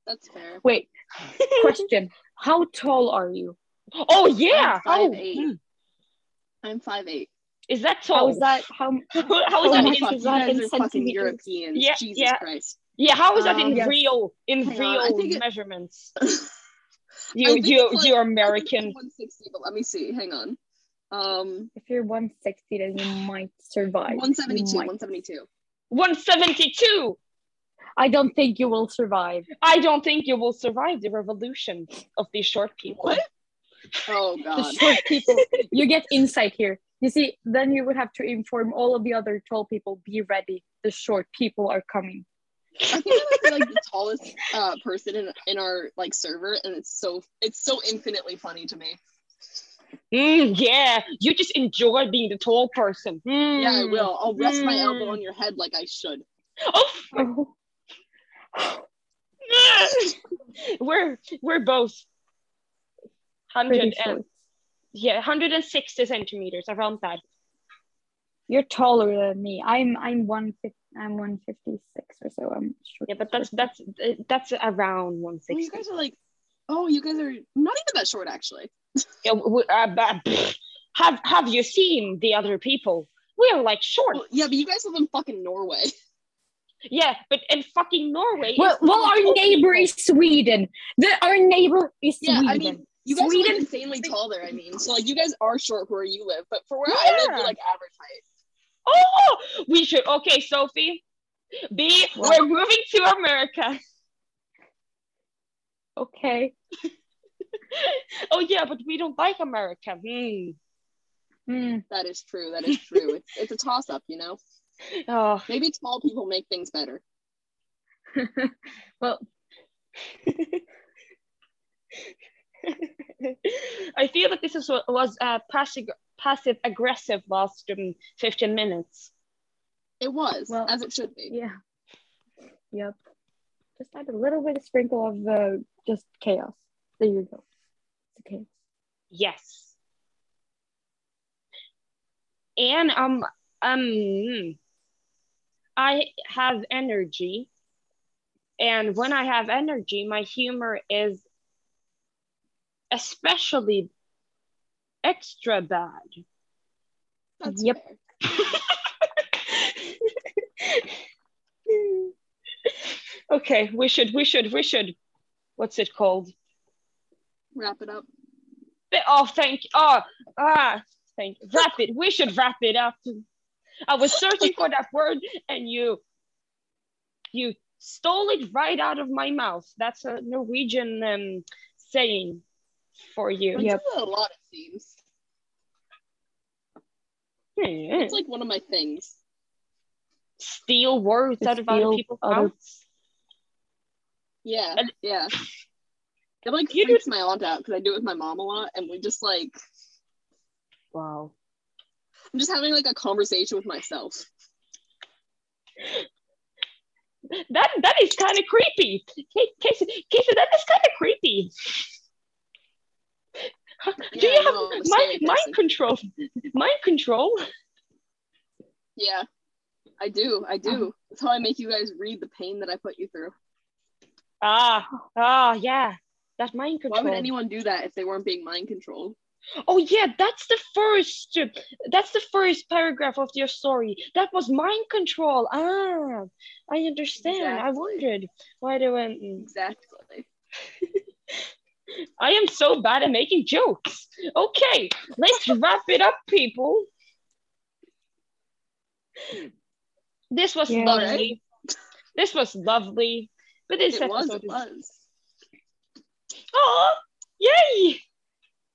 [0.07, 0.59] That's fair.
[0.65, 0.89] wait.
[1.63, 3.57] Question: How tall are you?
[3.95, 4.81] Oh yeah.
[4.87, 5.35] I'm Oh, 5'8".
[5.35, 5.51] hmm.
[6.65, 7.31] I'm five eight.
[7.69, 8.29] is that How tall?
[8.31, 8.65] is that?
[8.79, 10.11] How How is Oh that in, God.
[10.13, 11.15] you is that guys in are fucking centimeters?
[11.15, 11.77] Europeans.
[11.79, 12.37] Yeah, Jesus yeah.
[12.39, 12.79] Christ.
[12.97, 13.15] yeah?
[13.15, 13.87] How is that in Um, yes.
[13.89, 16.13] real in Hang on, I real think it- measurements?
[17.31, 18.85] I You think you it's like- you're I think it's American.
[18.95, 20.13] 160, but let me see.
[20.13, 20.59] Hang on.
[21.11, 24.17] Um, if you're 160, then you might survive.
[24.17, 24.77] 172.
[24.77, 24.87] might.
[24.87, 25.47] 172.
[25.89, 27.19] 172.
[27.97, 29.47] I don't think you will survive.
[29.63, 33.05] I don't think you will survive the revolution of these short people.
[33.05, 33.21] What?
[34.09, 35.37] Oh The short people,
[35.71, 36.79] you get insight here.
[37.01, 40.01] You see, then you would have to inform all of the other tall people.
[40.05, 40.63] Be ready.
[40.83, 42.25] The short people are coming.
[42.81, 46.57] I think I might be like the tallest uh, person in, in our like server,
[46.63, 48.99] and it's so it's so infinitely funny to me.
[50.13, 53.21] Mm, yeah, you just enjoy being the tall person.
[53.27, 53.63] Mm.
[53.63, 54.17] Yeah, I will.
[54.21, 55.13] I'll rest my elbow Mm.
[55.13, 56.23] on your head like I should.
[56.67, 57.55] Oh,
[58.61, 58.85] Oh,
[60.81, 61.95] we're we're both
[63.49, 64.25] hundred and
[64.93, 67.19] yeah, 160 centimeters around that.
[68.49, 69.63] You're taller than me.
[69.65, 70.75] I'm I'm one fifty.
[70.97, 72.51] I'm 156 or so.
[72.51, 73.09] I'm short.
[73.09, 73.81] Yeah, but that's that's
[74.29, 75.69] that's around Oh, you 160.
[75.77, 76.15] guys are like,
[76.69, 78.71] oh, you guys are not even that short actually.
[79.25, 80.27] Yeah, we- uh, but,
[80.97, 83.07] have have you seen the other people?
[83.37, 84.17] We're like short.
[84.17, 85.85] Well, yeah, but you guys live in fucking Norway.
[86.91, 88.55] Yeah, but in fucking Norway.
[88.57, 89.83] Well, well, our neighbor people.
[89.83, 90.69] is Sweden.
[90.97, 92.49] The, our neighbor is Yeah, Sweden.
[92.49, 94.45] I mean, you guys are Sweden- like insanely tall there.
[94.45, 97.11] I mean, so like you guys are short where you live, but for where I
[97.11, 97.37] live, Yeah.
[97.39, 98.23] you're like average height.
[98.89, 99.37] Oh,
[99.69, 100.07] we should.
[100.07, 101.05] Okay, Sophie.
[101.75, 102.41] B, What?
[102.41, 103.79] we're moving to America.
[105.97, 106.53] okay.
[108.31, 109.95] Oh yeah, but we don't like America.
[109.95, 110.51] Hmm.
[111.47, 111.77] Hmm.
[111.91, 112.51] That is true.
[112.53, 113.15] That is true.
[113.17, 114.39] it's, it's a toss up, you know.
[115.07, 117.01] Oh, Maybe tall people make things better.
[119.01, 119.19] well,
[123.97, 125.87] I feel like this is what was uh, passive
[126.19, 129.13] passive aggressive last um, 15 minutes.
[130.01, 131.31] It was Well, as it should be.
[131.33, 131.51] yeah.
[132.73, 132.95] Yep.
[133.79, 135.57] Just add a little bit of sprinkle of uh,
[135.87, 136.53] just chaos.
[137.01, 137.45] There you go.
[138.17, 138.45] It's okay.
[139.11, 139.75] Yes.
[142.57, 143.25] And um
[143.63, 144.59] um
[145.77, 147.49] I have energy.
[148.59, 151.21] And when I have energy, my humor is
[152.91, 153.91] especially
[155.05, 155.91] extra bad.
[157.41, 157.85] That's Yep.
[163.31, 164.95] okay, we should we should we should
[165.57, 166.31] what's it called?
[167.55, 168.05] Wrap it up.
[169.07, 170.01] Oh, thank oh
[170.39, 170.83] ah
[171.17, 171.95] thank wrap it.
[171.95, 172.97] We should wrap it up.
[173.87, 175.19] I was searching for that word
[175.49, 176.01] and you
[177.33, 179.67] you stole it right out of my mouth.
[179.79, 181.45] That's a Norwegian um
[181.77, 182.43] saying
[183.15, 183.59] for you.
[183.59, 183.83] I Yep.
[183.97, 184.95] a lot, it seems.
[187.61, 188.03] Hmm.
[188.03, 189.17] It's like one of my things.
[190.41, 192.87] Steal words To out of other people's mouths.
[194.45, 195.27] Yeah, And- yeah.
[196.47, 198.43] It like You freaks my aunt out because I do it with my mom a
[198.43, 199.51] lot, and we just like
[200.93, 201.33] Wow.
[202.33, 204.15] I'm just having like a conversation with myself.
[207.51, 209.05] That that is kind of creepy.
[209.61, 211.51] Casey, Casey, that is kind of creepy.
[213.87, 215.99] Do Yeah, you have know, mind, mind control?
[216.55, 217.39] Mind control?
[218.97, 219.23] Yeah,
[220.01, 220.45] I do.
[220.49, 220.93] I do.
[221.11, 223.31] That's how I make you guys read the pain that I put you through.
[224.43, 225.95] Ah, ah, yeah.
[226.39, 227.05] That mind control.
[227.05, 229.15] Why would anyone do that if they weren't being mind controlled?
[229.67, 231.39] Oh yeah, that's the first.
[231.91, 233.97] That's the first paragraph of your story.
[234.15, 235.49] That was mind control.
[235.51, 236.25] Ah,
[236.71, 237.61] I understand.
[237.61, 238.27] I wondered
[238.61, 239.23] why they went.
[239.23, 239.43] mm.
[239.43, 240.27] Exactly.
[242.21, 244.09] I am so bad at making jokes.
[244.37, 246.85] Okay, let's wrap it up, people.
[250.31, 250.85] This was Yeah.
[250.85, 251.43] lovely.
[252.17, 253.31] This was lovely.
[253.69, 254.29] But this It was.
[254.31, 254.51] episode It is.
[254.53, 254.91] was.
[256.55, 256.95] Oh,
[257.39, 258.01] yay!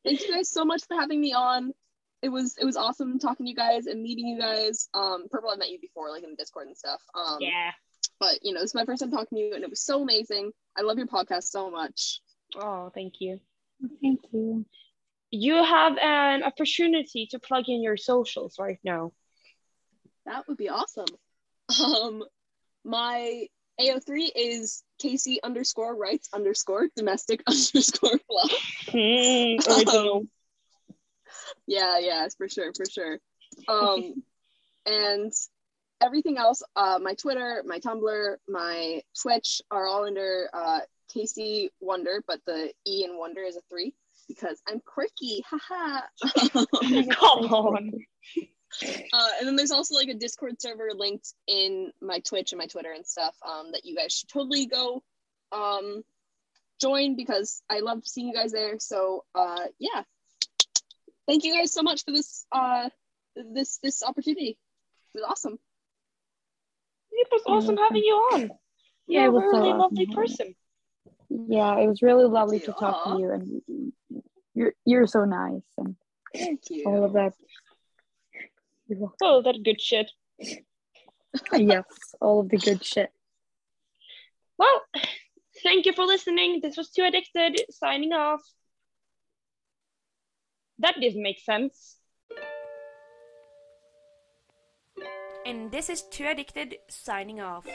[0.06, 1.74] Thank you guys so much for having me on.
[2.22, 4.88] It was it was awesome talking to you guys and meeting you guys.
[4.94, 7.02] Um, Purple, I met you before, like in the Discord and stuff.
[7.16, 7.72] Um, Yeah.
[8.20, 10.02] but you know, this is my first time talking to you, and it was so
[10.02, 10.52] amazing.
[10.78, 12.22] I love your podcast so much.
[12.56, 13.40] Oh, thank you.
[14.02, 14.66] Thank you.
[15.32, 19.12] You have an opportunity to plug in your socials right now.
[20.26, 21.06] That would be awesome.
[21.84, 22.24] Um,
[22.86, 23.48] my
[23.80, 28.58] AO3 is Casey underscore writes underscore domestic underscore flow.
[28.90, 30.28] Hmm, original.
[31.66, 33.20] Yeah, yeah, for sure, for sure.
[33.68, 34.24] Um,
[34.86, 35.32] and
[36.02, 40.80] everything else, uh, my Twitter, my Tumblr, my Twitch are all under uh,
[41.14, 43.94] Casey Wonder, but the E in Wonder is a three
[44.28, 45.44] because I'm quirky.
[45.50, 46.02] Haha.
[47.12, 47.92] Come on.
[48.82, 52.66] Uh, and then there's also like a Discord server linked in my Twitch and my
[52.66, 55.04] Twitter and stuff um, that you guys should totally go
[55.52, 56.04] um,
[56.82, 58.80] join because I love seeing you guys there.
[58.80, 60.04] So uh, yeah,
[61.28, 62.90] thank you guys so much for this uh,
[63.36, 64.58] this this opportunity.
[65.14, 65.60] It was awesome.
[67.12, 68.52] It was awesome having you on.
[69.08, 70.56] Yeah, You're it was a so really awesome lovely having person.
[71.34, 73.16] Yeah, it was really lovely to talk Aw.
[73.16, 73.94] to you, and
[74.54, 75.96] you're you're so nice and
[76.36, 76.84] Thank you.
[76.86, 77.34] all of that.
[78.88, 79.18] You're welcome.
[79.22, 80.12] Oh, that good shit.
[81.54, 81.86] yes,
[82.22, 83.12] all of the good shit.
[84.58, 84.82] Well,
[85.64, 86.60] thank you for listening.
[86.62, 88.42] This was 2 Addicted signing off.
[90.78, 91.98] That didn't make sense.
[95.46, 97.66] And this is 2 Addicted signing off.